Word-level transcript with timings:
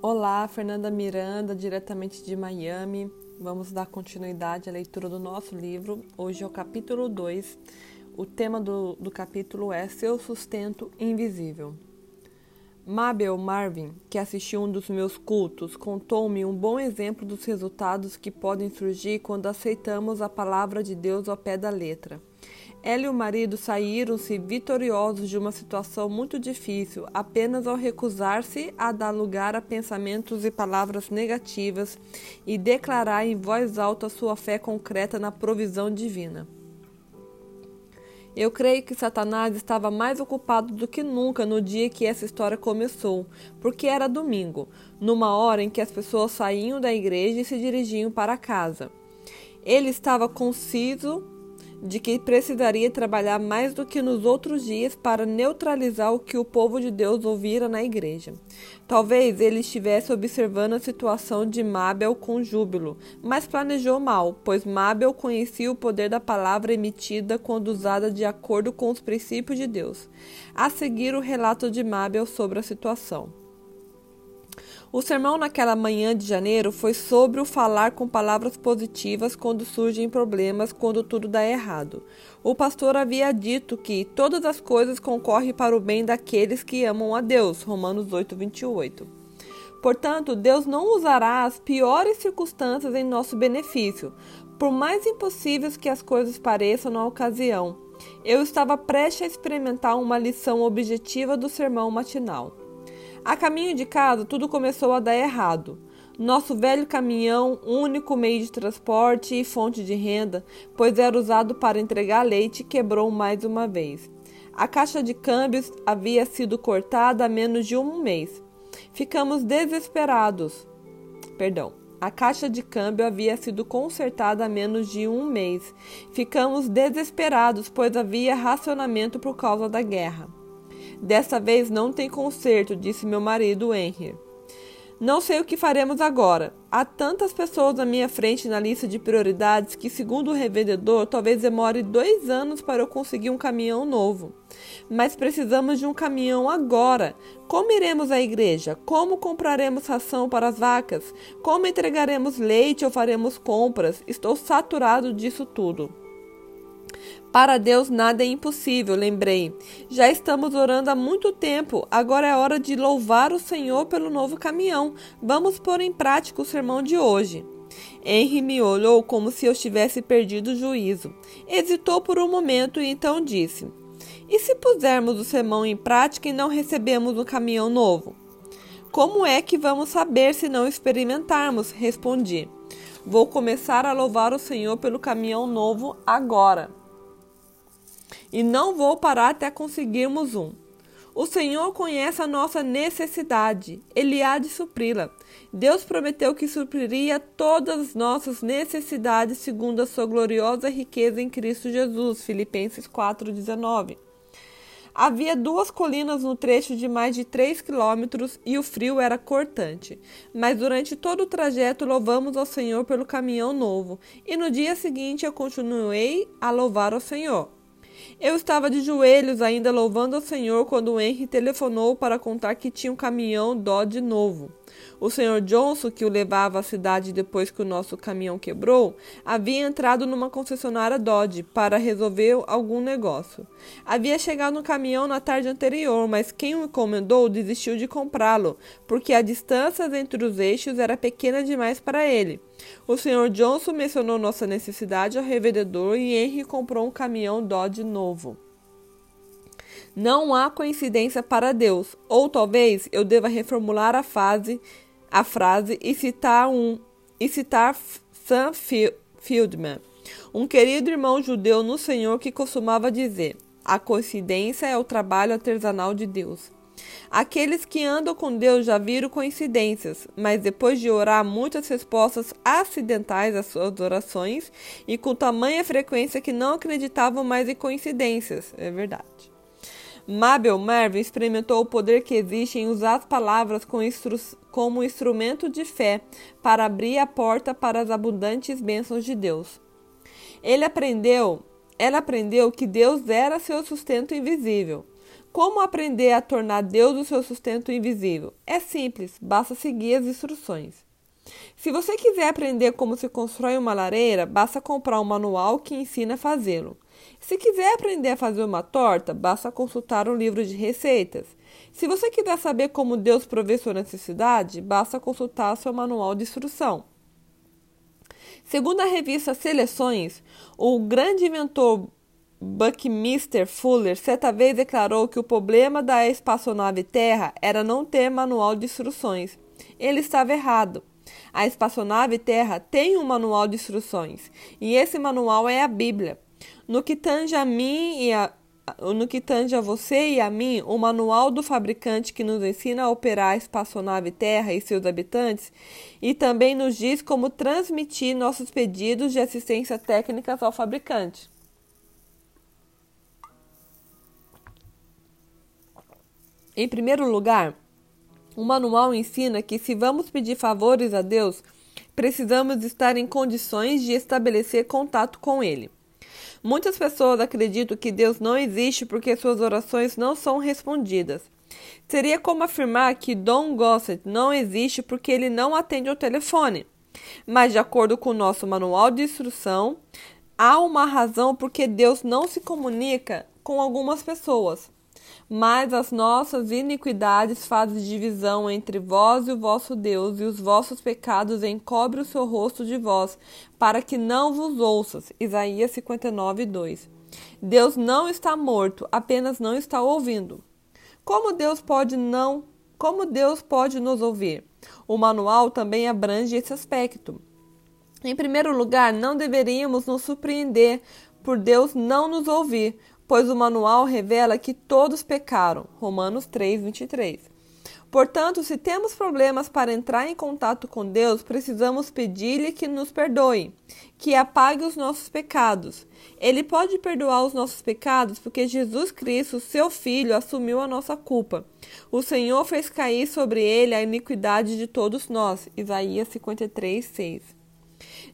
Olá, 0.00 0.46
Fernanda 0.46 0.92
Miranda, 0.92 1.56
diretamente 1.56 2.22
de 2.24 2.36
Miami. 2.36 3.10
Vamos 3.40 3.72
dar 3.72 3.86
continuidade 3.86 4.68
à 4.68 4.72
leitura 4.72 5.08
do 5.08 5.18
nosso 5.18 5.56
livro. 5.56 6.04
Hoje 6.16 6.44
é 6.44 6.46
o 6.46 6.50
capítulo 6.50 7.08
2. 7.08 7.58
O 8.16 8.24
tema 8.24 8.60
do, 8.60 8.94
do 9.00 9.10
capítulo 9.10 9.72
é 9.72 9.88
Seu 9.88 10.16
Sustento 10.16 10.88
Invisível. 11.00 11.74
Mabel 12.86 13.36
Marvin, 13.36 13.92
que 14.08 14.18
assistiu 14.18 14.62
um 14.62 14.70
dos 14.70 14.88
meus 14.88 15.18
cultos, 15.18 15.76
contou-me 15.76 16.44
um 16.44 16.54
bom 16.54 16.78
exemplo 16.78 17.26
dos 17.26 17.44
resultados 17.44 18.16
que 18.16 18.30
podem 18.30 18.70
surgir 18.70 19.18
quando 19.18 19.46
aceitamos 19.46 20.22
a 20.22 20.28
palavra 20.28 20.80
de 20.80 20.94
Deus 20.94 21.28
ao 21.28 21.36
pé 21.36 21.56
da 21.56 21.70
letra. 21.70 22.22
Ela 22.82 23.02
e 23.02 23.08
o 23.08 23.14
marido 23.14 23.56
saíram-se 23.56 24.38
vitoriosos 24.38 25.28
de 25.28 25.36
uma 25.36 25.50
situação 25.50 26.08
muito 26.08 26.38
difícil 26.38 27.06
apenas 27.12 27.66
ao 27.66 27.74
recusar-se 27.74 28.72
a 28.78 28.92
dar 28.92 29.10
lugar 29.10 29.56
a 29.56 29.60
pensamentos 29.60 30.44
e 30.44 30.50
palavras 30.50 31.10
negativas 31.10 31.98
e 32.46 32.56
declarar 32.56 33.26
em 33.26 33.34
voz 33.34 33.78
alta 33.78 34.08
sua 34.08 34.36
fé 34.36 34.58
concreta 34.58 35.18
na 35.18 35.32
provisão 35.32 35.90
divina. 35.90 36.46
Eu 38.36 38.52
creio 38.52 38.84
que 38.84 38.94
Satanás 38.94 39.56
estava 39.56 39.90
mais 39.90 40.20
ocupado 40.20 40.72
do 40.72 40.86
que 40.86 41.02
nunca 41.02 41.44
no 41.44 41.60
dia 41.60 41.90
que 41.90 42.06
essa 42.06 42.24
história 42.24 42.56
começou, 42.56 43.26
porque 43.60 43.88
era 43.88 44.06
domingo, 44.06 44.68
numa 45.00 45.36
hora 45.36 45.60
em 45.60 45.68
que 45.68 45.80
as 45.80 45.90
pessoas 45.90 46.30
saíam 46.30 46.80
da 46.80 46.94
igreja 46.94 47.40
e 47.40 47.44
se 47.44 47.58
dirigiam 47.58 48.12
para 48.12 48.36
casa. 48.36 48.92
Ele 49.64 49.88
estava 49.88 50.28
conciso 50.28 51.37
de 51.82 52.00
que 52.00 52.18
precisaria 52.18 52.90
trabalhar 52.90 53.38
mais 53.38 53.72
do 53.72 53.86
que 53.86 54.02
nos 54.02 54.24
outros 54.24 54.64
dias 54.64 54.94
para 54.94 55.24
neutralizar 55.24 56.12
o 56.12 56.18
que 56.18 56.36
o 56.36 56.44
povo 56.44 56.80
de 56.80 56.90
Deus 56.90 57.24
ouvira 57.24 57.68
na 57.68 57.82
igreja. 57.82 58.34
Talvez 58.86 59.40
ele 59.40 59.60
estivesse 59.60 60.12
observando 60.12 60.72
a 60.74 60.80
situação 60.80 61.46
de 61.46 61.62
Mabel 61.62 62.14
com 62.14 62.42
júbilo, 62.42 62.96
mas 63.22 63.46
planejou 63.46 64.00
mal, 64.00 64.40
pois 64.44 64.64
Mabel 64.64 65.14
conhecia 65.14 65.70
o 65.70 65.76
poder 65.76 66.08
da 66.08 66.20
palavra 66.20 66.72
emitida 66.72 67.38
quando 67.38 67.68
usada 67.68 68.10
de 68.10 68.24
acordo 68.24 68.72
com 68.72 68.90
os 68.90 69.00
princípios 69.00 69.58
de 69.58 69.66
Deus. 69.66 70.08
A 70.54 70.68
seguir, 70.68 71.14
o 71.14 71.20
relato 71.20 71.70
de 71.70 71.84
Mabel 71.84 72.26
sobre 72.26 72.58
a 72.58 72.62
situação. 72.62 73.47
O 74.90 75.02
sermão 75.02 75.36
naquela 75.36 75.76
manhã 75.76 76.16
de 76.16 76.24
janeiro 76.24 76.72
foi 76.72 76.94
sobre 76.94 77.42
o 77.42 77.44
falar 77.44 77.90
com 77.90 78.08
palavras 78.08 78.56
positivas 78.56 79.36
quando 79.36 79.62
surgem 79.62 80.08
problemas, 80.08 80.72
quando 80.72 81.04
tudo 81.04 81.28
dá 81.28 81.44
errado. 81.44 82.02
O 82.42 82.54
pastor 82.54 82.96
havia 82.96 83.30
dito 83.30 83.76
que 83.76 84.06
todas 84.06 84.46
as 84.46 84.62
coisas 84.62 84.98
concorrem 84.98 85.52
para 85.52 85.76
o 85.76 85.80
bem 85.80 86.06
daqueles 86.06 86.62
que 86.62 86.86
amam 86.86 87.14
a 87.14 87.20
Deus. 87.20 87.62
Romanos 87.62 88.14
8, 88.14 88.34
28. 88.34 89.06
Portanto, 89.82 90.34
Deus 90.34 90.64
não 90.64 90.96
usará 90.96 91.44
as 91.44 91.60
piores 91.60 92.16
circunstâncias 92.16 92.94
em 92.94 93.04
nosso 93.04 93.36
benefício, 93.36 94.14
por 94.58 94.72
mais 94.72 95.04
impossíveis 95.04 95.76
que 95.76 95.90
as 95.90 96.00
coisas 96.00 96.38
pareçam 96.38 96.90
na 96.90 97.04
ocasião. 97.04 97.76
Eu 98.24 98.40
estava 98.40 98.78
prestes 98.78 99.22
a 99.22 99.26
experimentar 99.26 99.98
uma 99.98 100.18
lição 100.18 100.62
objetiva 100.62 101.36
do 101.36 101.50
sermão 101.50 101.90
matinal. 101.90 102.56
A 103.28 103.36
caminho 103.36 103.74
de 103.74 103.84
casa, 103.84 104.24
tudo 104.24 104.48
começou 104.48 104.90
a 104.90 105.00
dar 105.00 105.14
errado. 105.14 105.78
Nosso 106.18 106.56
velho 106.56 106.86
caminhão, 106.86 107.60
único 107.62 108.16
meio 108.16 108.40
de 108.40 108.50
transporte 108.50 109.38
e 109.38 109.44
fonte 109.44 109.84
de 109.84 109.92
renda, 109.92 110.42
pois 110.74 110.98
era 110.98 111.18
usado 111.18 111.54
para 111.54 111.78
entregar 111.78 112.22
leite, 112.22 112.64
quebrou 112.64 113.10
mais 113.10 113.44
uma 113.44 113.68
vez. 113.68 114.10
A 114.54 114.66
caixa 114.66 115.02
de 115.02 115.12
câmbios 115.12 115.70
havia 115.84 116.24
sido 116.24 116.56
cortada 116.56 117.26
há 117.26 117.28
menos 117.28 117.66
de 117.66 117.76
um 117.76 118.00
mês. 118.00 118.42
Ficamos 118.94 119.44
desesperados. 119.44 120.66
Perdão. 121.36 121.74
A 122.00 122.10
caixa 122.10 122.48
de 122.48 122.62
câmbio 122.62 123.04
havia 123.04 123.36
sido 123.36 123.62
consertada 123.62 124.46
há 124.46 124.48
menos 124.48 124.88
de 124.88 125.06
um 125.06 125.26
mês. 125.26 125.74
Ficamos 126.14 126.66
desesperados, 126.66 127.68
pois 127.68 127.94
havia 127.94 128.34
racionamento 128.34 129.18
por 129.18 129.36
causa 129.36 129.68
da 129.68 129.82
guerra. 129.82 130.37
Desta 131.00 131.38
vez 131.38 131.70
não 131.70 131.92
tem 131.92 132.08
conserto, 132.08 132.74
disse 132.74 133.06
meu 133.06 133.20
marido 133.20 133.72
Henry. 133.72 134.14
Não 135.00 135.20
sei 135.20 135.38
o 135.38 135.44
que 135.44 135.56
faremos 135.56 136.00
agora. 136.00 136.52
Há 136.72 136.84
tantas 136.84 137.32
pessoas 137.32 137.76
na 137.76 137.84
minha 137.84 138.08
frente 138.08 138.48
na 138.48 138.58
lista 138.58 138.88
de 138.88 138.98
prioridades 138.98 139.76
que, 139.76 139.88
segundo 139.88 140.32
o 140.32 140.34
revendedor, 140.34 141.06
talvez 141.06 141.40
demore 141.40 141.84
dois 141.84 142.28
anos 142.28 142.60
para 142.60 142.82
eu 142.82 142.86
conseguir 142.88 143.30
um 143.30 143.38
caminhão 143.38 143.84
novo. 143.84 144.32
Mas 144.90 145.14
precisamos 145.14 145.78
de 145.78 145.86
um 145.86 145.94
caminhão 145.94 146.50
agora. 146.50 147.14
Como 147.46 147.70
iremos 147.70 148.10
à 148.10 148.20
igreja? 148.20 148.76
Como 148.84 149.18
compraremos 149.18 149.86
ração 149.86 150.28
para 150.28 150.48
as 150.48 150.58
vacas? 150.58 151.14
Como 151.44 151.64
entregaremos 151.64 152.36
leite 152.36 152.84
ou 152.84 152.90
faremos 152.90 153.38
compras? 153.38 154.02
Estou 154.04 154.34
saturado 154.34 155.14
disso 155.14 155.46
tudo. 155.46 156.07
Para 157.32 157.58
Deus 157.58 157.90
nada 157.90 158.24
é 158.24 158.26
impossível, 158.26 158.96
lembrei. 158.96 159.54
Já 159.88 160.10
estamos 160.10 160.54
orando 160.54 160.90
há 160.90 160.94
muito 160.94 161.30
tempo, 161.30 161.86
agora 161.90 162.26
é 162.26 162.34
hora 162.34 162.58
de 162.58 162.74
louvar 162.74 163.32
o 163.32 163.38
Senhor 163.38 163.86
pelo 163.86 164.08
novo 164.08 164.36
caminhão. 164.36 164.94
Vamos 165.22 165.58
pôr 165.58 165.80
em 165.80 165.92
prática 165.92 166.40
o 166.40 166.44
sermão 166.44 166.82
de 166.82 166.96
hoje. 166.96 167.44
Henry 168.02 168.40
me 168.40 168.62
olhou 168.62 169.02
como 169.02 169.30
se 169.30 169.44
eu 169.44 169.54
tivesse 169.54 170.00
perdido 170.00 170.48
o 170.48 170.56
juízo. 170.56 171.14
Hesitou 171.46 172.00
por 172.00 172.18
um 172.18 172.28
momento 172.28 172.80
e 172.80 172.86
então 172.86 173.20
disse: 173.20 173.70
E 174.28 174.38
se 174.38 174.54
pusermos 174.54 175.20
o 175.20 175.24
sermão 175.24 175.66
em 175.66 175.76
prática 175.76 176.30
e 176.30 176.32
não 176.32 176.48
recebemos 176.48 177.18
um 177.18 177.24
caminhão 177.24 177.68
novo? 177.68 178.16
Como 178.90 179.26
é 179.26 179.42
que 179.42 179.58
vamos 179.58 179.90
saber 179.90 180.34
se 180.34 180.48
não 180.48 180.66
experimentarmos? 180.66 181.70
Respondi. 181.70 182.48
Vou 183.04 183.26
começar 183.26 183.84
a 183.84 183.92
louvar 183.92 184.32
o 184.32 184.38
Senhor 184.38 184.78
pelo 184.78 184.98
caminhão 184.98 185.46
novo 185.46 185.94
agora 186.06 186.77
e 188.32 188.42
não 188.42 188.74
vou 188.74 188.96
parar 188.96 189.30
até 189.30 189.50
conseguirmos 189.50 190.34
um. 190.34 190.52
O 191.14 191.26
Senhor 191.26 191.72
conhece 191.72 192.22
a 192.22 192.28
nossa 192.28 192.62
necessidade, 192.62 193.82
Ele 193.92 194.22
há 194.22 194.38
de 194.38 194.48
supri-la. 194.48 195.10
Deus 195.52 195.82
prometeu 195.82 196.32
que 196.32 196.46
supriria 196.46 197.18
todas 197.18 197.80
as 197.80 197.94
nossas 197.96 198.40
necessidades 198.40 199.38
segundo 199.38 199.82
a 199.82 199.86
sua 199.86 200.06
gloriosa 200.06 200.68
riqueza 200.68 201.20
em 201.20 201.28
Cristo 201.28 201.72
Jesus. 201.72 202.22
Filipenses 202.22 202.86
4,19. 202.86 203.96
Havia 204.94 205.34
duas 205.34 205.72
colinas 205.72 206.22
no 206.22 206.36
trecho 206.36 206.76
de 206.76 206.86
mais 206.86 207.16
de 207.16 207.24
3 207.24 207.62
quilômetros 207.62 208.38
e 208.46 208.56
o 208.56 208.62
frio 208.62 209.00
era 209.00 209.18
cortante. 209.18 209.98
Mas 210.32 210.58
durante 210.58 210.94
todo 210.94 211.22
o 211.22 211.26
trajeto 211.26 211.84
louvamos 211.84 212.36
ao 212.36 212.46
Senhor 212.46 212.84
pelo 212.84 213.04
caminhão 213.04 213.52
novo, 213.52 213.98
e 214.24 214.36
no 214.36 214.50
dia 214.50 214.76
seguinte 214.76 215.26
eu 215.26 215.32
continuei 215.32 216.28
a 216.40 216.50
louvar 216.50 216.94
ao 216.94 217.00
Senhor. 217.00 217.57
Eu 218.20 218.34
estava 218.36 218.68
de 218.68 218.80
joelhos 218.80 219.40
ainda 219.40 219.70
louvando 219.70 220.16
ao 220.16 220.22
Senhor 220.22 220.64
quando 220.66 220.92
o 220.92 221.00
Henry 221.00 221.26
telefonou 221.26 221.94
para 221.94 222.18
contar 222.18 222.54
que 222.54 222.70
tinha 222.70 222.92
um 222.92 222.96
caminhão 222.96 223.56
Dodge 223.56 224.00
novo. 224.00 224.50
O 225.00 225.08
Sr. 225.08 225.40
Johnson, 225.40 225.90
que 225.90 226.04
o 226.04 226.08
levava 226.08 226.58
à 226.58 226.62
cidade 226.62 227.12
depois 227.12 227.50
que 227.50 227.62
o 227.62 227.64
nosso 227.64 227.96
caminhão 227.96 228.38
quebrou, 228.38 228.96
havia 229.24 229.66
entrado 229.66 230.06
numa 230.06 230.28
concessionária 230.28 230.98
Dodge 230.98 231.42
para 231.42 231.76
resolver 231.76 232.42
algum 232.46 232.80
negócio. 232.80 233.46
Havia 233.84 234.18
chegado 234.18 234.54
no 234.54 234.62
caminhão 234.62 235.06
na 235.06 235.20
tarde 235.20 235.48
anterior, 235.48 236.08
mas 236.08 236.32
quem 236.32 236.54
o 236.54 236.64
encomendou 236.64 237.28
desistiu 237.28 237.76
de 237.76 237.86
comprá-lo, 237.86 238.58
porque 238.86 239.14
a 239.14 239.22
distância 239.22 239.84
entre 239.96 240.24
os 240.24 240.38
eixos 240.38 240.78
era 240.78 240.96
pequena 240.96 241.42
demais 241.42 241.78
para 241.78 242.04
ele. 242.04 242.40
O 242.86 242.96
Sr. 242.96 243.28
Johnson 243.30 243.72
mencionou 243.72 244.18
nossa 244.18 244.46
necessidade 244.46 245.18
ao 245.18 245.24
revendedor 245.24 245.96
e 245.96 246.14
Henry 246.14 246.44
comprou 246.44 246.86
um 246.86 246.90
caminhão 246.90 247.42
Dodge 247.42 247.84
novo. 247.84 248.36
Não 249.94 250.34
há 250.34 250.50
coincidência 250.50 251.22
para 251.22 251.52
Deus, 251.52 251.96
ou 252.08 252.28
talvez 252.28 252.88
eu 252.92 253.04
deva 253.04 253.28
reformular 253.28 253.94
a, 253.94 254.02
fase, 254.02 254.60
a 255.10 255.24
frase 255.24 255.78
e 255.82 255.94
citar 255.94 256.48
um 256.48 256.78
e 257.20 257.28
citar 257.28 257.76
Sam 258.12 258.52
Fieldman, 259.18 259.80
um 260.32 260.46
querido 260.46 260.90
irmão 260.90 261.20
judeu 261.20 261.62
no 261.62 261.76
Senhor 261.76 262.18
que 262.18 262.30
costumava 262.30 262.92
dizer: 262.92 263.36
a 263.64 263.78
coincidência 263.78 264.66
é 264.66 264.76
o 264.76 264.84
trabalho 264.84 265.32
artesanal 265.32 265.92
de 265.94 266.06
Deus. 266.06 266.57
Aqueles 267.10 267.64
que 267.64 267.84
andam 267.84 268.14
com 268.14 268.36
Deus 268.36 268.66
já 268.66 268.78
viram 268.78 269.08
coincidências, 269.08 270.06
mas 270.16 270.40
depois 270.40 270.80
de 270.80 270.90
orar 270.90 271.24
muitas 271.24 271.66
respostas 271.68 272.34
acidentais 272.44 273.34
às 273.34 273.46
suas 273.46 273.78
orações 273.80 274.52
e 274.86 274.98
com 274.98 275.14
tamanha 275.14 275.64
frequência 275.64 276.20
que 276.20 276.32
não 276.32 276.54
acreditavam 276.54 277.24
mais 277.24 277.48
em 277.48 277.54
coincidências. 277.54 278.52
É 278.56 278.70
verdade. 278.70 279.30
Mabel 280.10 280.58
Marvin 280.58 281.00
experimentou 281.00 281.60
o 281.60 281.66
poder 281.66 282.02
que 282.02 282.14
existe 282.14 282.58
em 282.58 282.66
usar 282.66 282.94
as 282.94 283.04
palavras 283.04 283.66
como 284.50 284.82
instrumento 284.82 285.50
de 285.50 285.66
fé 285.66 286.00
para 286.42 286.64
abrir 286.64 286.96
a 286.96 287.06
porta 287.06 287.52
para 287.52 287.82
as 287.82 287.90
abundantes 287.90 288.58
bênçãos 288.58 289.04
de 289.04 289.14
Deus. 289.14 289.60
Ele 290.42 290.64
aprendeu, 290.64 291.42
ela 291.78 291.98
aprendeu 291.98 292.50
que 292.50 292.66
Deus 292.66 293.06
era 293.06 293.38
seu 293.38 293.62
sustento 293.62 294.14
invisível. 294.14 294.86
Como 295.32 295.60
aprender 295.60 296.12
a 296.12 296.22
tornar 296.22 296.62
Deus 296.62 296.96
o 296.96 297.04
seu 297.04 297.22
sustento 297.22 297.70
invisível? 297.70 298.32
É 298.46 298.58
simples, 298.58 299.16
basta 299.20 299.54
seguir 299.54 299.96
as 299.96 300.06
instruções. 300.06 300.86
Se 301.56 301.70
você 301.70 301.96
quiser 301.96 302.28
aprender 302.28 302.72
como 302.72 302.96
se 302.96 303.08
constrói 303.08 303.58
uma 303.58 303.74
lareira, 303.74 304.24
basta 304.24 304.60
comprar 304.60 305.00
um 305.00 305.04
manual 305.04 305.58
que 305.58 305.74
ensina 305.74 306.14
a 306.14 306.18
fazê-lo. 306.18 306.76
Se 307.20 307.36
quiser 307.36 307.74
aprender 307.74 308.10
a 308.10 308.16
fazer 308.16 308.42
uma 308.42 308.62
torta, 308.62 309.12
basta 309.12 309.52
consultar 309.52 310.08
um 310.08 310.14
livro 310.14 310.44
de 310.44 310.54
receitas. 310.54 311.26
Se 311.72 311.86
você 311.86 312.10
quiser 312.10 312.38
saber 312.38 312.68
como 312.70 312.96
Deus 312.96 313.26
provê 313.26 313.58
sua 313.58 313.74
necessidade, 313.74 314.60
basta 314.60 314.98
consultar 314.98 315.56
seu 315.56 315.72
manual 315.72 316.14
de 316.14 316.22
instrução. 316.22 316.84
Segundo 318.44 318.80
a 318.80 318.86
revista 318.86 319.34
Seleções, 319.34 320.22
o 320.56 320.80
grande 320.80 321.26
inventor 321.26 321.88
Buckminster 322.40 323.48
Fuller 323.48 323.96
certa 323.96 324.30
vez 324.30 324.54
declarou 324.54 325.08
que 325.08 325.18
o 325.18 325.24
problema 325.24 325.82
da 325.82 326.06
espaçonave 326.06 326.84
Terra 326.84 327.34
era 327.42 327.64
não 327.64 327.84
ter 327.84 328.08
manual 328.08 328.54
de 328.54 328.66
instruções. 328.66 329.36
Ele 329.76 329.98
estava 329.98 330.32
errado. 330.32 330.84
A 331.32 331.46
espaçonave 331.46 332.16
Terra 332.16 332.60
tem 332.60 332.96
um 332.96 333.02
manual 333.02 333.48
de 333.48 333.56
instruções, 333.56 334.30
e 334.60 334.76
esse 334.76 334.98
manual 334.98 335.48
é 335.48 335.62
a 335.62 335.68
Bíblia. 335.68 336.18
No 336.66 336.82
que 336.82 336.94
tange 336.94 337.34
a 337.34 337.44
mim 337.44 338.02
e 338.02 338.12
a, 338.12 338.32
no 338.94 339.08
que 339.08 339.20
tange 339.20 339.56
a 339.56 339.60
você 339.60 340.10
e 340.10 340.20
a 340.20 340.30
mim, 340.30 340.62
o 340.64 340.78
manual 340.78 341.30
do 341.32 341.42
fabricante 341.42 342.12
que 342.12 342.22
nos 342.22 342.42
ensina 342.44 342.84
a 342.84 342.90
operar 342.90 343.32
a 343.32 343.36
espaçonave 343.36 344.12
Terra 344.12 344.52
e 344.52 344.60
seus 344.60 344.86
habitantes 344.86 345.50
e 346.00 346.14
também 346.14 346.54
nos 346.54 346.76
diz 346.76 347.02
como 347.02 347.30
transmitir 347.30 348.14
nossos 348.14 348.50
pedidos 348.50 349.12
de 349.12 349.18
assistência 349.18 349.78
técnica 349.78 350.38
ao 350.40 350.52
fabricante. 350.52 351.28
Em 356.60 356.66
primeiro 356.66 357.08
lugar, 357.08 357.54
o 358.34 358.44
manual 358.44 358.92
ensina 358.92 359.40
que 359.40 359.60
se 359.60 359.76
vamos 359.76 360.10
pedir 360.10 360.34
favores 360.34 360.92
a 360.92 361.02
Deus, 361.02 361.40
precisamos 361.94 362.64
estar 362.64 362.96
em 362.96 363.06
condições 363.06 363.80
de 363.80 363.92
estabelecer 363.92 364.66
contato 364.66 365.20
com 365.20 365.40
Ele. 365.40 365.70
Muitas 366.42 366.76
pessoas 366.76 367.20
acreditam 367.20 367.76
que 367.76 367.92
Deus 367.92 368.18
não 368.18 368.36
existe 368.36 368.84
porque 368.84 369.14
suas 369.14 369.40
orações 369.40 369.96
não 369.96 370.16
são 370.16 370.38
respondidas. 370.38 371.22
Seria 371.86 372.18
como 372.18 372.42
afirmar 372.42 372.92
que 372.96 373.14
Don 373.14 373.54
Gossett 373.54 374.02
não 374.04 374.32
existe 374.32 374.82
porque 374.82 375.12
ele 375.12 375.30
não 375.30 375.54
atende 375.54 375.88
ao 375.88 375.94
telefone. 375.94 376.66
Mas, 377.24 377.52
de 377.52 377.58
acordo 377.60 377.96
com 377.96 378.10
o 378.10 378.14
nosso 378.14 378.48
manual 378.48 378.90
de 378.90 379.04
instrução, 379.04 379.76
há 380.36 380.58
uma 380.58 380.86
razão 380.86 381.36
porque 381.36 381.68
Deus 381.68 382.02
não 382.02 382.26
se 382.26 382.40
comunica 382.40 383.26
com 383.44 383.60
algumas 383.60 384.02
pessoas. 384.02 384.68
Mas 385.30 385.74
as 385.74 385.92
nossas 385.92 386.50
iniquidades 386.50 387.46
fazem 387.46 387.82
divisão 387.82 388.50
entre 388.50 388.78
vós 388.78 389.28
e 389.28 389.32
o 389.32 389.36
vosso 389.36 389.76
Deus, 389.76 390.20
e 390.20 390.24
os 390.24 390.40
vossos 390.40 390.80
pecados 390.80 391.42
encobrem 391.42 392.02
o 392.02 392.06
seu 392.06 392.24
rosto 392.24 392.64
de 392.64 392.78
vós, 392.78 393.18
para 393.58 393.82
que 393.82 393.98
não 393.98 394.32
vos 394.32 394.58
ouças. 394.58 395.12
Isaías 395.20 395.70
59, 395.72 396.46
2. 396.46 396.90
Deus 397.42 397.76
não 397.76 398.08
está 398.08 398.36
morto, 398.36 398.88
apenas 398.90 399.38
não 399.38 399.54
está 399.54 399.82
ouvindo. 399.82 400.42
Como 401.04 401.32
Deus 401.32 401.60
pode 401.60 401.94
não, 401.96 402.44
como 402.78 403.04
Deus 403.04 403.42
pode 403.42 403.80
nos 403.80 404.00
ouvir? 404.00 404.44
O 404.86 404.96
manual 404.96 405.50
também 405.50 405.88
abrange 405.88 406.36
esse 406.36 406.52
aspecto. 406.54 407.20
Em 408.02 408.14
primeiro 408.14 408.56
lugar, 408.56 408.92
não 408.92 409.16
deveríamos 409.16 409.84
nos 409.84 410.02
surpreender 410.02 410.80
por 411.22 411.36
Deus 411.36 411.74
não 411.74 412.08
nos 412.08 412.28
ouvir, 412.28 412.78
pois 413.08 413.30
o 413.30 413.34
manual 413.34 413.86
revela 413.86 414.36
que 414.36 414.52
todos 414.52 415.02
pecaram. 415.02 415.64
Romanos 415.80 416.26
3, 416.26 416.62
23. 416.62 417.38
Portanto, 417.90 418.44
se 418.44 418.58
temos 418.58 418.94
problemas 418.94 419.48
para 419.48 419.72
entrar 419.72 420.06
em 420.06 420.14
contato 420.14 420.68
com 420.68 420.86
Deus, 420.86 421.22
precisamos 421.22 421.88
pedir-lhe 421.88 422.52
que 422.52 422.68
nos 422.68 422.92
perdoe, 422.92 423.50
que 423.96 424.14
apague 424.14 424.62
os 424.62 424.76
nossos 424.76 425.08
pecados. 425.08 425.86
Ele 426.20 426.42
pode 426.42 426.78
perdoar 426.78 427.24
os 427.24 427.32
nossos 427.32 427.62
pecados 427.62 428.18
porque 428.18 428.46
Jesus 428.46 428.92
Cristo, 428.92 429.40
seu 429.40 429.70
Filho, 429.70 430.14
assumiu 430.14 430.60
a 430.60 430.68
nossa 430.68 430.98
culpa. 430.98 431.46
O 431.90 432.02
Senhor 432.02 432.44
fez 432.44 432.68
cair 432.68 433.06
sobre 433.06 433.42
ele 433.42 433.74
a 433.74 433.82
iniquidade 433.82 434.58
de 434.58 434.66
todos 434.66 435.08
nós. 435.08 435.48
Isaías 435.56 436.08
53, 436.08 436.84
6. 436.84 437.37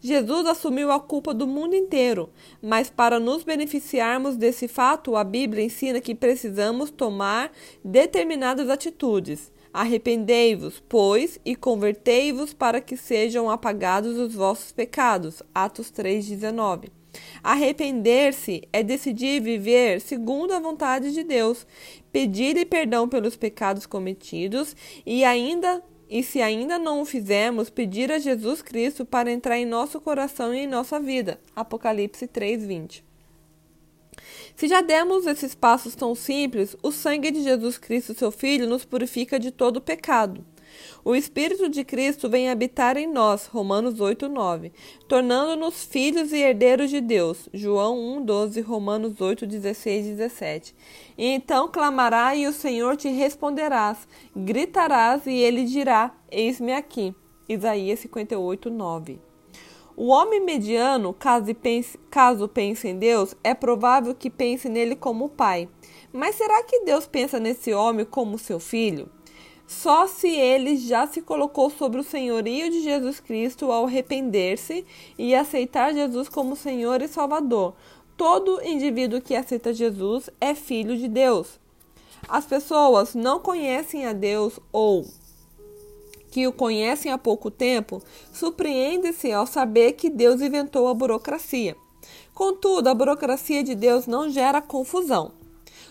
Jesus 0.05 0.45
assumiu 0.45 0.93
a 0.93 1.01
culpa 1.01 1.33
do 1.33 1.47
mundo 1.47 1.75
inteiro, 1.75 2.29
mas 2.61 2.91
para 2.91 3.19
nos 3.19 3.43
beneficiarmos 3.43 4.37
desse 4.37 4.69
fato, 4.69 5.17
a 5.17 5.25
Bíblia 5.25 5.65
ensina 5.65 5.99
que 5.99 6.15
precisamos 6.15 6.91
tomar 6.91 7.51
determinadas 7.83 8.69
atitudes. 8.69 9.51
Arrependei-vos, 9.73 10.79
pois, 10.87 11.41
e 11.43 11.56
convertei-vos 11.56 12.53
para 12.53 12.83
que 12.83 12.99
sejam 12.99 13.49
apagados 13.49 14.19
os 14.19 14.35
vossos 14.35 14.73
pecados. 14.73 15.43
Atos 15.55 15.91
3,19. 15.91 16.91
Arrepender-se 17.43 18.62
é 18.75 18.83
decidir 18.83 19.41
viver 19.41 20.03
segundo 20.03 20.53
a 20.53 20.61
vontade 20.61 21.15
de 21.15 21.23
Deus, 21.23 21.67
pedir-lhe 22.12 22.67
perdão 22.67 23.09
pelos 23.09 23.37
pecados 23.37 23.87
cometidos 23.87 24.77
e 25.06 25.25
ainda 25.25 25.83
e 26.09 26.23
se 26.23 26.41
ainda 26.41 26.79
não 26.79 27.01
o 27.01 27.05
fizermos, 27.05 27.71
pedir 27.71 28.11
a 28.12 28.19
Jesus 28.19 28.62
Cristo 28.62 29.05
para 29.05 29.31
entrar 29.31 29.59
em 29.59 29.67
nosso 29.67 30.01
coração 30.01 30.55
e 30.55 30.61
em 30.61 30.67
nossa 30.67 31.01
vida. 31.01 31.41
Apocalipse 31.55 32.27
3:20. 32.27 33.05
Se 34.56 34.69
já 34.69 34.81
demos 34.81 35.27
esses 35.27 35.55
passos 35.55 35.95
tão 35.95 36.15
simples, 36.15 36.77
o 36.83 36.93
sangue 36.93 37.31
de 37.31 37.43
Jesus 37.43 37.77
Cristo, 37.77 38.15
seu 38.15 38.31
Filho, 38.31 38.69
nos 38.69 38.85
purifica 38.85 39.39
de 39.39 39.51
todo 39.51 39.81
pecado. 39.81 40.45
O 41.05 41.15
Espírito 41.15 41.69
de 41.69 41.85
Cristo 41.85 42.29
vem 42.29 42.49
habitar 42.49 42.97
em 42.97 43.06
nós, 43.06 43.47
Romanos 43.47 44.00
8, 44.00 44.29
9, 44.29 44.73
tornando-nos 45.06 45.85
filhos 45.85 46.32
e 46.32 46.38
herdeiros 46.38 46.91
de 46.91 47.00
Deus, 47.00 47.49
João 47.53 47.99
1, 48.19 48.25
12, 48.25 48.61
Romanos 48.61 49.21
8, 49.21 49.47
16 49.47 50.06
e 50.06 50.11
17. 50.11 50.75
E 51.19 51.26
então 51.26 51.69
clamará 51.69 52.35
e 52.35 52.47
o 52.47 52.53
Senhor 52.53 52.97
te 52.97 53.09
responderás, 53.09 54.09
gritarás 54.35 55.26
e 55.26 55.35
ele 55.35 55.65
dirá, 55.65 56.15
eis-me 56.31 56.73
aqui, 56.73 57.15
Isaías 57.49 58.00
58, 58.00 58.70
9. 58.70 59.20
O 59.97 60.09
homem 60.09 60.41
mediano, 60.41 61.12
caso 61.12 61.55
pense, 61.55 61.97
caso 62.11 62.49
pense 62.49 62.88
em 62.88 62.99
Deus, 62.99 63.32
é 63.44 63.55
provável 63.55 64.12
que 64.12 64.29
pense 64.29 64.69
nele 64.69 64.97
como 64.97 65.29
pai. 65.29 65.69
Mas 66.12 66.35
será 66.35 66.65
que 66.65 66.81
Deus 66.81 67.06
pensa 67.06 67.38
nesse 67.38 67.73
homem 67.73 68.05
como 68.05 68.37
seu 68.37 68.59
filho? 68.59 69.09
Só 69.66 70.06
se 70.06 70.28
ele 70.28 70.76
já 70.76 71.06
se 71.06 71.22
colocou 71.22 71.70
sobre 71.70 72.00
o 72.00 72.05
senhorio 72.05 72.70
de 72.70 72.82
Jesus 72.82 73.19
Cristo 73.19 73.72
ao 73.72 73.86
arrepender-se 73.86 74.84
e 75.19 75.34
aceitar 75.34 75.94
Jesus 75.94 76.29
como 76.29 76.55
Senhor 76.55 77.00
e 77.00 77.08
Salvador. 77.08 77.74
Todo 78.17 78.62
indivíduo 78.62 79.20
que 79.20 79.34
aceita 79.34 79.72
Jesus 79.72 80.29
é 80.41 80.55
filho 80.55 80.96
de 80.96 81.08
Deus. 81.08 81.58
As 82.29 82.44
pessoas 82.46 83.15
não 83.15 83.39
conhecem 83.41 84.06
a 84.06 84.12
Deus 84.12 84.60
ou 84.72 85.05
que 86.31 86.46
o 86.46 86.53
conhecem 86.53 87.12
há 87.12 87.19
pouco 87.19 87.50
tempo 87.50 88.03
surpreendem-se 88.32 89.31
ao 89.31 89.46
saber 89.46 89.93
que 89.93 90.10
Deus 90.10 90.41
inventou 90.41 90.89
a 90.89 90.94
burocracia. 90.94 91.77
Contudo, 92.34 92.89
a 92.89 92.94
burocracia 92.94 93.62
de 93.62 93.74
Deus 93.74 94.06
não 94.06 94.29
gera 94.29 94.60
confusão. 94.60 95.44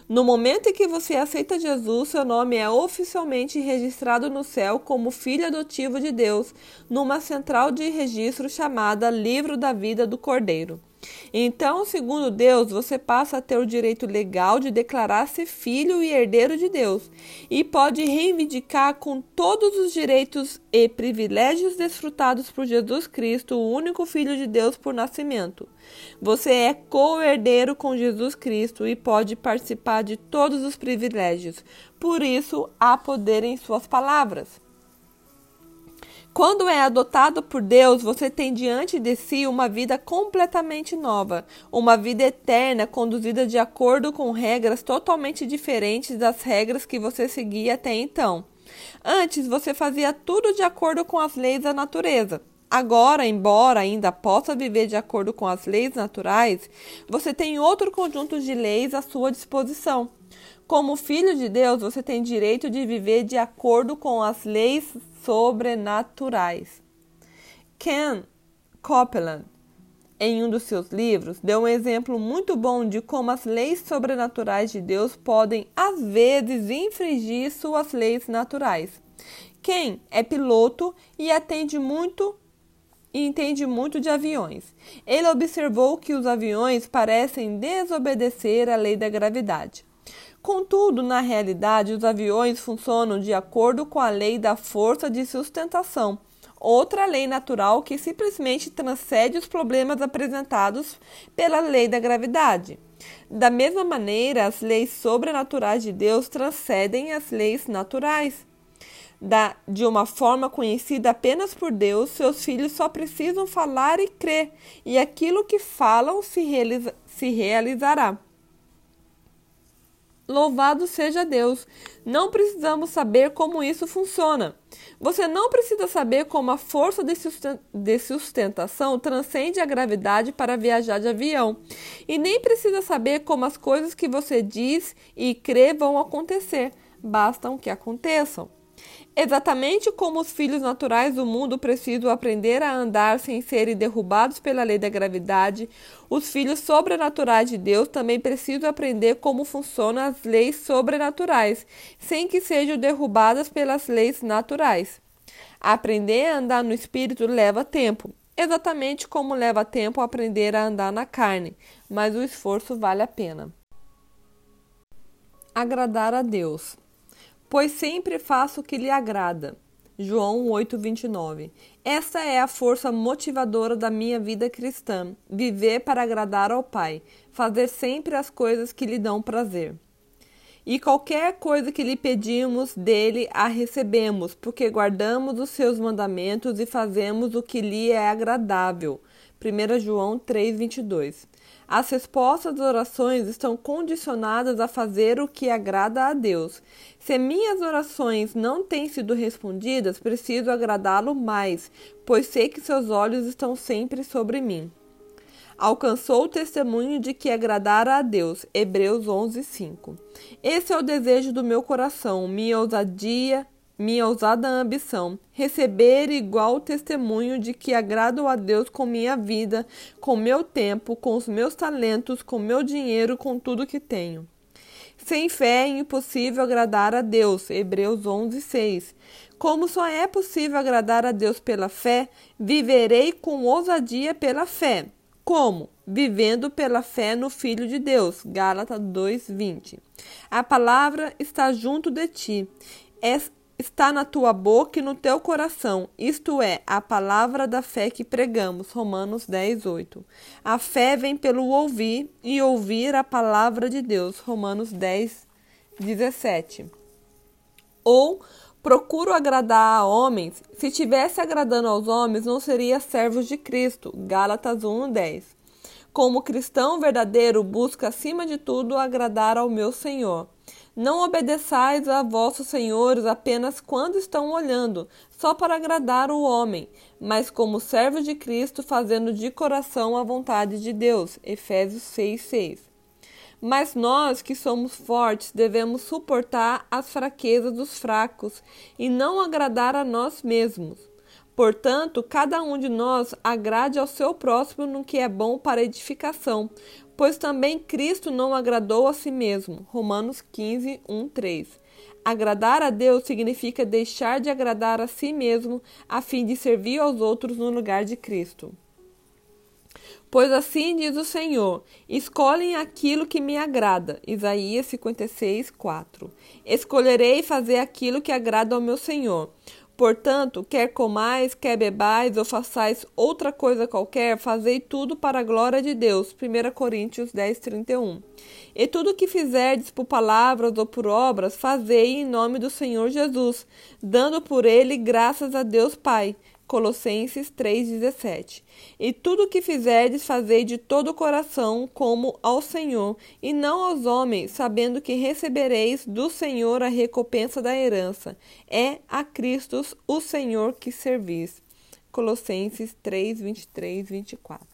No 0.07 0.23
momento 0.23 0.67
em 0.67 0.73
que 0.73 0.87
você 0.87 1.15
aceita 1.15 1.59
Jesus, 1.59 2.09
seu 2.09 2.25
nome 2.25 2.57
é 2.57 2.69
oficialmente 2.69 3.59
registrado 3.59 4.29
no 4.29 4.43
céu 4.43 4.77
como 4.77 5.11
filho 5.11 5.47
adotivo 5.47 5.99
de 5.99 6.11
Deus, 6.11 6.53
numa 6.89 7.21
central 7.21 7.71
de 7.71 7.89
registro 7.89 8.49
chamada 8.49 9.09
Livro 9.09 9.55
da 9.55 9.71
Vida 9.71 10.05
do 10.05 10.17
Cordeiro. 10.17 10.79
Então, 11.33 11.83
segundo 11.85 12.29
Deus, 12.29 12.71
você 12.71 12.97
passa 12.97 13.37
a 13.37 13.41
ter 13.41 13.57
o 13.57 13.65
direito 13.65 14.05
legal 14.05 14.59
de 14.59 14.71
declarar-se 14.71 15.45
filho 15.45 16.01
e 16.03 16.11
herdeiro 16.11 16.57
de 16.57 16.69
Deus 16.69 17.09
e 17.49 17.63
pode 17.63 18.03
reivindicar 18.03 18.95
com 18.95 19.21
todos 19.21 19.77
os 19.77 19.93
direitos 19.93 20.61
e 20.71 20.87
privilégios 20.87 21.75
desfrutados 21.75 22.51
por 22.51 22.65
Jesus 22.65 23.07
Cristo, 23.07 23.55
o 23.55 23.71
único 23.71 24.05
Filho 24.05 24.37
de 24.37 24.47
Deus 24.47 24.77
por 24.77 24.93
nascimento. 24.93 25.67
Você 26.21 26.51
é 26.51 26.73
co-herdeiro 26.73 27.75
com 27.75 27.97
Jesus 27.97 28.35
Cristo 28.35 28.87
e 28.87 28.95
pode 28.95 29.35
participar 29.35 30.03
de 30.03 30.17
todos 30.17 30.63
os 30.63 30.75
privilégios. 30.75 31.63
Por 31.99 32.21
isso, 32.21 32.69
há 32.79 32.97
poder 32.97 33.43
em 33.43 33.57
suas 33.57 33.87
palavras. 33.87 34.62
Quando 36.33 36.67
é 36.67 36.81
adotado 36.81 37.43
por 37.43 37.61
Deus, 37.61 38.01
você 38.01 38.27
tem 38.27 38.51
diante 38.51 38.97
de 38.99 39.15
si 39.15 39.45
uma 39.45 39.69
vida 39.69 39.99
completamente 39.99 40.95
nova, 40.95 41.45
uma 41.71 41.95
vida 41.95 42.23
eterna 42.23 42.87
conduzida 42.87 43.45
de 43.45 43.59
acordo 43.59 44.11
com 44.11 44.31
regras 44.31 44.81
totalmente 44.81 45.45
diferentes 45.45 46.17
das 46.17 46.41
regras 46.41 46.87
que 46.87 46.97
você 46.97 47.27
seguia 47.27 47.75
até 47.75 47.93
então. 47.93 48.45
Antes, 49.05 49.47
você 49.47 49.75
fazia 49.75 50.11
tudo 50.11 50.55
de 50.55 50.63
acordo 50.63 51.05
com 51.05 51.19
as 51.19 51.35
leis 51.35 51.61
da 51.61 51.71
natureza. 51.71 52.41
Agora, 52.67 53.23
embora 53.23 53.81
ainda 53.81 54.11
possa 54.11 54.55
viver 54.55 54.87
de 54.87 54.95
acordo 54.95 55.31
com 55.31 55.45
as 55.45 55.67
leis 55.67 55.93
naturais, 55.93 56.67
você 57.07 57.31
tem 57.31 57.59
outro 57.59 57.91
conjunto 57.91 58.39
de 58.39 58.55
leis 58.55 58.95
à 58.95 59.03
sua 59.03 59.31
disposição. 59.31 60.09
Como 60.67 60.95
filho 60.95 61.35
de 61.35 61.49
Deus, 61.49 61.81
você 61.81 62.01
tem 62.01 62.23
direito 62.23 62.69
de 62.69 62.85
viver 62.85 63.23
de 63.23 63.37
acordo 63.37 63.97
com 63.97 64.23
as 64.23 64.45
leis 64.45 64.95
sobrenaturais. 65.23 66.81
Ken 67.77 68.23
Copeland, 68.81 69.45
em 70.19 70.41
um 70.41 70.49
dos 70.49 70.63
seus 70.63 70.87
livros, 70.87 71.39
deu 71.41 71.61
um 71.61 71.67
exemplo 71.67 72.17
muito 72.17 72.55
bom 72.55 72.87
de 72.87 73.01
como 73.01 73.29
as 73.29 73.43
leis 73.43 73.83
sobrenaturais 73.85 74.71
de 74.71 74.79
Deus 74.79 75.17
podem, 75.17 75.67
às 75.75 76.01
vezes, 76.01 76.69
infringir 76.69 77.51
suas 77.51 77.91
leis 77.91 78.27
naturais. 78.27 79.01
Ken 79.61 79.99
é 80.09 80.23
piloto 80.23 80.95
e 81.19 81.29
atende 81.29 81.77
muito 81.77 82.35
e 83.13 83.25
entende 83.27 83.65
muito 83.65 83.99
de 83.99 84.09
aviões. 84.09 84.73
Ele 85.05 85.27
observou 85.27 85.97
que 85.97 86.13
os 86.13 86.25
aviões 86.25 86.87
parecem 86.87 87.59
desobedecer 87.59 88.69
à 88.69 88.77
lei 88.77 88.95
da 88.95 89.09
gravidade. 89.09 89.85
Contudo, 90.43 91.01
na 91.01 91.21
realidade, 91.21 91.93
os 91.93 92.03
aviões 92.03 92.59
funcionam 92.59 93.17
de 93.17 93.33
acordo 93.33 93.85
com 93.85 93.97
a 93.97 94.09
lei 94.09 94.37
da 94.37 94.57
força 94.57 95.09
de 95.09 95.25
sustentação, 95.25 96.19
outra 96.59 97.05
lei 97.05 97.25
natural 97.25 97.81
que 97.81 97.97
simplesmente 97.97 98.69
transcende 98.69 99.37
os 99.37 99.47
problemas 99.47 100.01
apresentados 100.01 100.99
pela 101.33 101.61
lei 101.61 101.87
da 101.87 101.97
gravidade. 101.97 102.77
Da 103.31 103.49
mesma 103.49 103.85
maneira, 103.85 104.45
as 104.45 104.59
leis 104.59 104.91
sobrenaturais 104.91 105.81
de 105.81 105.93
Deus 105.93 106.27
transcendem 106.27 107.13
as 107.13 107.31
leis 107.31 107.67
naturais. 107.67 108.45
Da, 109.21 109.55
de 109.65 109.85
uma 109.85 110.05
forma 110.05 110.49
conhecida 110.49 111.11
apenas 111.11 111.53
por 111.53 111.71
Deus, 111.71 112.09
seus 112.09 112.43
filhos 112.43 112.73
só 112.73 112.89
precisam 112.89 113.47
falar 113.47 113.97
e 114.01 114.09
crer, 114.09 114.51
e 114.85 114.97
aquilo 114.97 115.45
que 115.45 115.57
falam 115.57 116.21
se, 116.21 116.43
realiza, 116.43 116.93
se 117.05 117.29
realizará. 117.29 118.17
Louvado 120.27 120.87
seja 120.87 121.25
Deus! 121.25 121.67
Não 122.05 122.31
precisamos 122.31 122.89
saber 122.91 123.31
como 123.31 123.61
isso 123.61 123.85
funciona. 123.85 124.55
Você 124.99 125.27
não 125.27 125.49
precisa 125.49 125.85
saber 125.85 126.25
como 126.25 126.49
a 126.51 126.57
força 126.57 127.03
de 127.73 127.99
sustentação 127.99 128.97
transcende 128.97 129.59
a 129.59 129.65
gravidade 129.65 130.31
para 130.31 130.55
viajar 130.55 130.99
de 130.99 131.09
avião. 131.09 131.57
E 132.07 132.17
nem 132.17 132.39
precisa 132.39 132.81
saber 132.81 133.19
como 133.21 133.43
as 133.43 133.57
coisas 133.57 133.93
que 133.93 134.07
você 134.07 134.41
diz 134.41 134.95
e 135.15 135.35
crê 135.35 135.73
vão 135.73 135.97
acontecer. 135.97 136.71
Bastam 137.03 137.57
que 137.57 137.69
aconteçam. 137.69 138.49
Exatamente 139.15 139.91
como 139.91 140.19
os 140.19 140.31
filhos 140.31 140.61
naturais 140.61 141.13
do 141.13 141.23
mundo 141.23 141.59
precisam 141.59 142.09
aprender 142.09 142.63
a 142.63 142.73
andar 142.73 143.19
sem 143.19 143.41
serem 143.41 143.75
derrubados 143.75 144.39
pela 144.39 144.63
lei 144.63 144.79
da 144.79 144.89
gravidade, 144.89 145.69
os 146.09 146.31
filhos 146.31 146.59
sobrenaturais 146.59 147.47
de 147.47 147.57
Deus 147.57 147.87
também 147.87 148.19
precisam 148.19 148.67
aprender 148.67 149.15
como 149.15 149.45
funcionam 149.45 150.01
as 150.01 150.23
leis 150.23 150.55
sobrenaturais, 150.55 151.65
sem 151.99 152.27
que 152.27 152.41
sejam 152.41 152.75
derrubadas 152.75 153.49
pelas 153.49 153.87
leis 153.87 154.23
naturais. 154.23 154.99
Aprender 155.61 156.25
a 156.31 156.37
andar 156.37 156.63
no 156.63 156.73
espírito 156.73 157.27
leva 157.27 157.63
tempo, 157.63 158.09
exatamente 158.35 159.07
como 159.07 159.35
leva 159.35 159.63
tempo 159.63 160.01
aprender 160.01 160.55
a 160.55 160.65
andar 160.65 160.91
na 160.91 161.05
carne, 161.05 161.55
mas 161.87 162.15
o 162.15 162.23
esforço 162.23 162.79
vale 162.79 163.03
a 163.03 163.07
pena. 163.07 163.53
Agradar 165.53 166.15
a 166.15 166.23
Deus 166.23 166.81
pois 167.53 167.73
sempre 167.73 168.17
faço 168.17 168.61
o 168.61 168.63
que 168.63 168.77
lhe 168.77 168.89
agrada. 168.89 169.55
João 169.99 170.47
8:29. 170.47 171.51
Essa 171.85 172.19
é 172.21 172.39
a 172.39 172.47
força 172.47 172.91
motivadora 172.91 173.75
da 173.75 173.91
minha 173.91 174.19
vida 174.19 174.49
cristã, 174.49 175.15
viver 175.29 175.81
para 175.81 176.01
agradar 176.01 176.51
ao 176.51 176.63
Pai, 176.63 177.03
fazer 177.31 177.67
sempre 177.67 178.15
as 178.15 178.27
coisas 178.27 178.73
que 178.73 178.87
lhe 178.87 178.97
dão 178.97 179.21
prazer. 179.21 179.75
E 180.65 180.79
qualquer 180.79 181.33
coisa 181.33 181.71
que 181.71 181.83
lhe 181.83 181.95
pedimos 181.95 182.73
dele 182.75 183.29
a 183.31 183.47
recebemos, 183.47 184.33
porque 184.33 184.67
guardamos 184.71 185.39
os 185.39 185.51
seus 185.51 185.79
mandamentos 185.79 186.59
e 186.59 186.65
fazemos 186.65 187.35
o 187.35 187.43
que 187.43 187.61
lhe 187.61 187.91
é 187.91 188.09
agradável. 188.09 188.99
1 189.43 189.79
João 189.79 190.17
3:22. 190.17 191.27
As 191.67 191.89
respostas 191.89 192.55
das 192.55 192.65
orações 192.65 193.27
estão 193.27 193.57
condicionadas 193.57 194.59
a 194.59 194.67
fazer 194.67 195.19
o 195.19 195.27
que 195.27 195.49
agrada 195.49 196.05
a 196.05 196.13
Deus. 196.13 196.61
Se 196.97 197.17
minhas 197.17 197.59
orações 197.61 198.33
não 198.33 198.63
têm 198.63 198.87
sido 198.87 199.13
respondidas, 199.13 199.99
preciso 199.99 200.49
agradá-lo 200.49 201.13
mais, 201.13 201.69
pois 202.05 202.27
sei 202.27 202.47
que 202.47 202.61
seus 202.61 202.89
olhos 202.89 203.25
estão 203.25 203.55
sempre 203.55 204.03
sobre 204.03 204.39
mim. 204.39 204.71
Alcançou 205.57 206.23
o 206.23 206.29
testemunho 206.29 206.99
de 206.99 207.13
que 207.13 207.29
agradara 207.29 207.97
a 207.97 208.01
Deus. 208.01 208.45
Hebreus 208.53 209.07
11, 209.07 209.43
5. 209.43 209.97
Esse 210.41 210.73
é 210.73 210.77
o 210.77 210.81
desejo 210.81 211.31
do 211.31 211.43
meu 211.43 211.61
coração, 211.61 212.27
minha 212.27 212.59
ousadia, 212.59 213.45
minha 213.77 214.07
ousada 214.07 214.47
ambição, 214.47 215.17
receber 215.31 216.09
igual 216.11 216.59
testemunho 216.59 217.39
de 217.39 217.53
que 217.53 217.73
agrado 217.73 218.27
a 218.27 218.35
Deus 218.35 218.69
com 218.69 218.85
minha 218.85 219.15
vida, 219.17 219.65
com 219.99 220.15
meu 220.15 220.43
tempo, 220.43 220.95
com 220.95 221.15
os 221.15 221.27
meus 221.27 221.55
talentos, 221.55 222.21
com 222.21 222.37
meu 222.37 222.63
dinheiro, 222.63 223.17
com 223.17 223.39
tudo 223.39 223.65
que 223.67 223.79
tenho. 223.79 224.27
Sem 224.97 225.27
fé 225.27 225.63
é 225.63 225.67
impossível 225.67 226.43
agradar 226.43 226.95
a 226.95 227.01
Deus. 227.01 227.49
Hebreus 227.49 228.05
11, 228.05 228.41
6. 228.41 228.95
Como 229.37 229.67
só 229.67 229.85
é 229.85 230.07
possível 230.07 230.57
agradar 230.57 231.05
a 231.05 231.11
Deus 231.11 231.39
pela 231.39 231.67
fé, 231.67 232.07
viverei 232.39 233.11
com 233.11 233.43
ousadia 233.43 234.13
pela 234.13 234.45
fé. 234.45 234.85
Como? 235.25 235.69
Vivendo 235.85 236.49
pela 236.49 236.81
fé 236.81 237.15
no 237.15 237.29
Filho 237.29 237.67
de 237.67 237.79
Deus. 237.79 238.21
Gálatas 238.25 238.79
2:20. 238.79 239.79
A 240.31 240.43
palavra 240.43 241.13
está 241.19 241.51
junto 241.51 241.91
de 241.91 242.07
ti. 242.07 242.47
É 243.01 243.19
está 243.63 243.93
na 243.93 244.03
tua 244.03 244.33
boca 244.33 244.79
e 244.79 244.81
no 244.81 244.93
teu 244.93 245.19
coração, 245.19 245.87
isto 245.97 246.41
é, 246.41 246.61
a 246.67 246.81
palavra 246.81 247.47
da 247.47 247.61
fé 247.61 247.89
que 247.89 248.03
pregamos. 248.03 248.71
Romanos 248.71 249.25
10, 249.25 249.65
8. 249.65 250.05
A 250.43 250.57
fé 250.59 250.97
vem 250.97 251.15
pelo 251.15 251.47
ouvir 251.47 252.09
e 252.21 252.41
ouvir 252.41 252.93
a 252.93 253.03
palavra 253.03 253.69
de 253.69 253.81
Deus. 253.81 254.19
Romanos 254.19 254.71
10, 254.71 255.25
17. 255.79 256.69
Ou 257.83 258.21
procuro 258.61 259.13
agradar 259.13 259.79
a 259.79 259.85
homens. 259.85 260.43
Se 260.57 260.69
tivesse 260.69 261.21
agradando 261.21 261.69
aos 261.69 261.87
homens, 261.87 262.25
não 262.25 262.39
seria 262.39 262.79
servos 262.79 263.27
de 263.27 263.37
Cristo. 263.37 263.93
Gálatas 263.95 264.63
1, 264.63 264.91
10. 264.91 265.23
Como 265.93 266.21
cristão 266.21 266.79
verdadeiro, 266.79 267.43
busca 267.43 267.87
acima 267.87 268.25
de 268.25 268.37
tudo 268.37 268.75
agradar 268.75 269.37
ao 269.37 269.49
meu 269.49 269.71
Senhor. 269.71 270.27
Não 270.75 271.03
obedeçais 271.03 271.87
a 271.87 272.01
vossos 272.01 272.47
senhores 272.47 273.05
apenas 273.05 273.61
quando 273.61 273.95
estão 273.95 274.31
olhando, 274.31 274.89
só 275.11 275.35
para 275.35 275.55
agradar 275.55 276.09
o 276.09 276.23
homem, 276.23 276.67
mas 276.99 277.29
como 277.29 277.59
servos 277.59 278.03
de 278.03 278.15
Cristo, 278.15 278.63
fazendo 278.63 279.13
de 279.13 279.29
coração 279.29 279.95
a 279.95 280.03
vontade 280.03 280.59
de 280.59 280.73
Deus. 280.73 281.19
Efésios 281.23 281.83
6:6. 281.83 282.59
Mas 283.39 283.75
nós 283.75 284.23
que 284.23 284.33
somos 284.33 284.73
fortes 284.75 285.31
devemos 285.31 285.83
suportar 285.83 286.65
as 286.71 286.89
fraquezas 286.89 287.53
dos 287.53 287.77
fracos 287.77 288.41
e 288.79 288.89
não 288.89 289.21
agradar 289.21 289.75
a 289.75 289.83
nós 289.83 290.23
mesmos. 290.23 290.79
Portanto, 291.35 292.03
cada 292.03 292.43
um 292.43 292.59
de 292.59 292.69
nós 292.69 293.15
agrade 293.23 293.79
ao 293.79 293.87
seu 293.87 294.13
próximo 294.13 294.67
no 294.67 294.83
que 294.83 294.99
é 294.99 295.09
bom 295.09 295.37
para 295.37 295.63
edificação, 295.63 296.47
pois 296.95 297.17
também 297.17 297.59
Cristo 297.59 298.11
não 298.11 298.33
agradou 298.33 298.87
a 298.87 298.93
si 298.93 299.11
mesmo. 299.11 299.65
Romanos 299.69 300.21
15, 300.21 300.81
1, 300.87 301.09
3. 301.09 301.47
Agradar 302.05 302.61
a 302.61 302.69
Deus 302.69 303.05
significa 303.05 303.65
deixar 303.65 304.19
de 304.19 304.29
agradar 304.29 304.81
a 304.81 304.87
si 304.87 305.13
mesmo 305.13 305.61
a 305.87 306.01
fim 306.01 306.25
de 306.25 306.35
servir 306.35 306.79
aos 306.79 306.99
outros 306.99 307.37
no 307.37 307.49
lugar 307.49 307.85
de 307.85 307.95
Cristo. 307.95 308.53
Pois 310.13 310.31
assim 310.31 310.75
diz 310.75 310.95
o 310.95 311.03
Senhor: 311.03 311.63
escolhem 311.89 312.55
aquilo 312.55 313.07
que 313.07 313.19
me 313.19 313.35
agrada. 313.35 313.99
Isaías 314.05 314.67
56, 314.67 315.49
4. 315.49 316.11
Escolherei 316.45 317.23
fazer 317.23 317.57
aquilo 317.57 317.99
que 318.01 318.11
agrada 318.11 318.53
ao 318.53 318.61
meu 318.61 318.77
Senhor. 318.77 319.31
Portanto, 319.75 320.45
quer 320.47 320.67
comais, 320.67 321.33
quer 321.33 321.57
bebais 321.57 322.15
ou 322.15 322.23
façais 322.23 322.85
outra 322.95 323.31
coisa 323.31 323.67
qualquer, 323.67 324.19
fazei 324.19 324.59
tudo 324.59 324.95
para 324.95 325.19
a 325.19 325.23
glória 325.23 325.63
de 325.63 325.73
Deus. 325.73 326.13
1 326.13 326.51
Coríntios 326.51 327.11
10, 327.11 327.39
31. 327.39 328.01
E 328.55 328.67
tudo 328.67 328.91
o 328.91 328.93
que 328.93 329.07
fizerdes 329.07 329.71
por 329.71 329.85
palavras 329.85 330.55
ou 330.57 330.65
por 330.67 330.85
obras, 330.85 331.35
fazei 331.35 332.01
em 332.01 332.05
nome 332.05 332.37
do 332.37 332.51
Senhor 332.51 332.89
Jesus, 332.89 333.47
dando 333.81 334.21
por 334.21 334.45
ele 334.45 334.77
graças 334.77 335.33
a 335.33 335.41
Deus 335.41 335.75
Pai. 335.75 336.15
Colossenses 336.53 337.31
3,17. 337.31 338.43
E 338.79 338.93
tudo 338.93 339.23
o 339.23 339.27
que 339.27 339.41
fizerdes, 339.41 340.05
fazei 340.05 340.43
de 340.43 340.59
todo 340.59 340.89
o 340.89 340.93
coração, 340.93 341.67
como 341.73 342.19
ao 342.21 342.43
Senhor, 342.43 342.95
e 343.23 343.33
não 343.33 343.63
aos 343.63 343.87
homens, 343.87 344.29
sabendo 344.29 344.79
que 344.79 344.93
recebereis 344.93 345.83
do 345.83 346.11
Senhor 346.11 346.61
a 346.61 346.67
recompensa 346.67 347.41
da 347.41 347.55
herança. 347.57 348.15
É 348.47 348.77
a 348.87 349.03
Cristo 349.03 349.65
o 349.87 349.99
Senhor 349.99 350.53
que 350.53 350.71
servis. 350.71 351.41
Colossenses 351.91 352.75
3, 352.83 353.19
23, 353.19 353.89
24. 353.89 354.52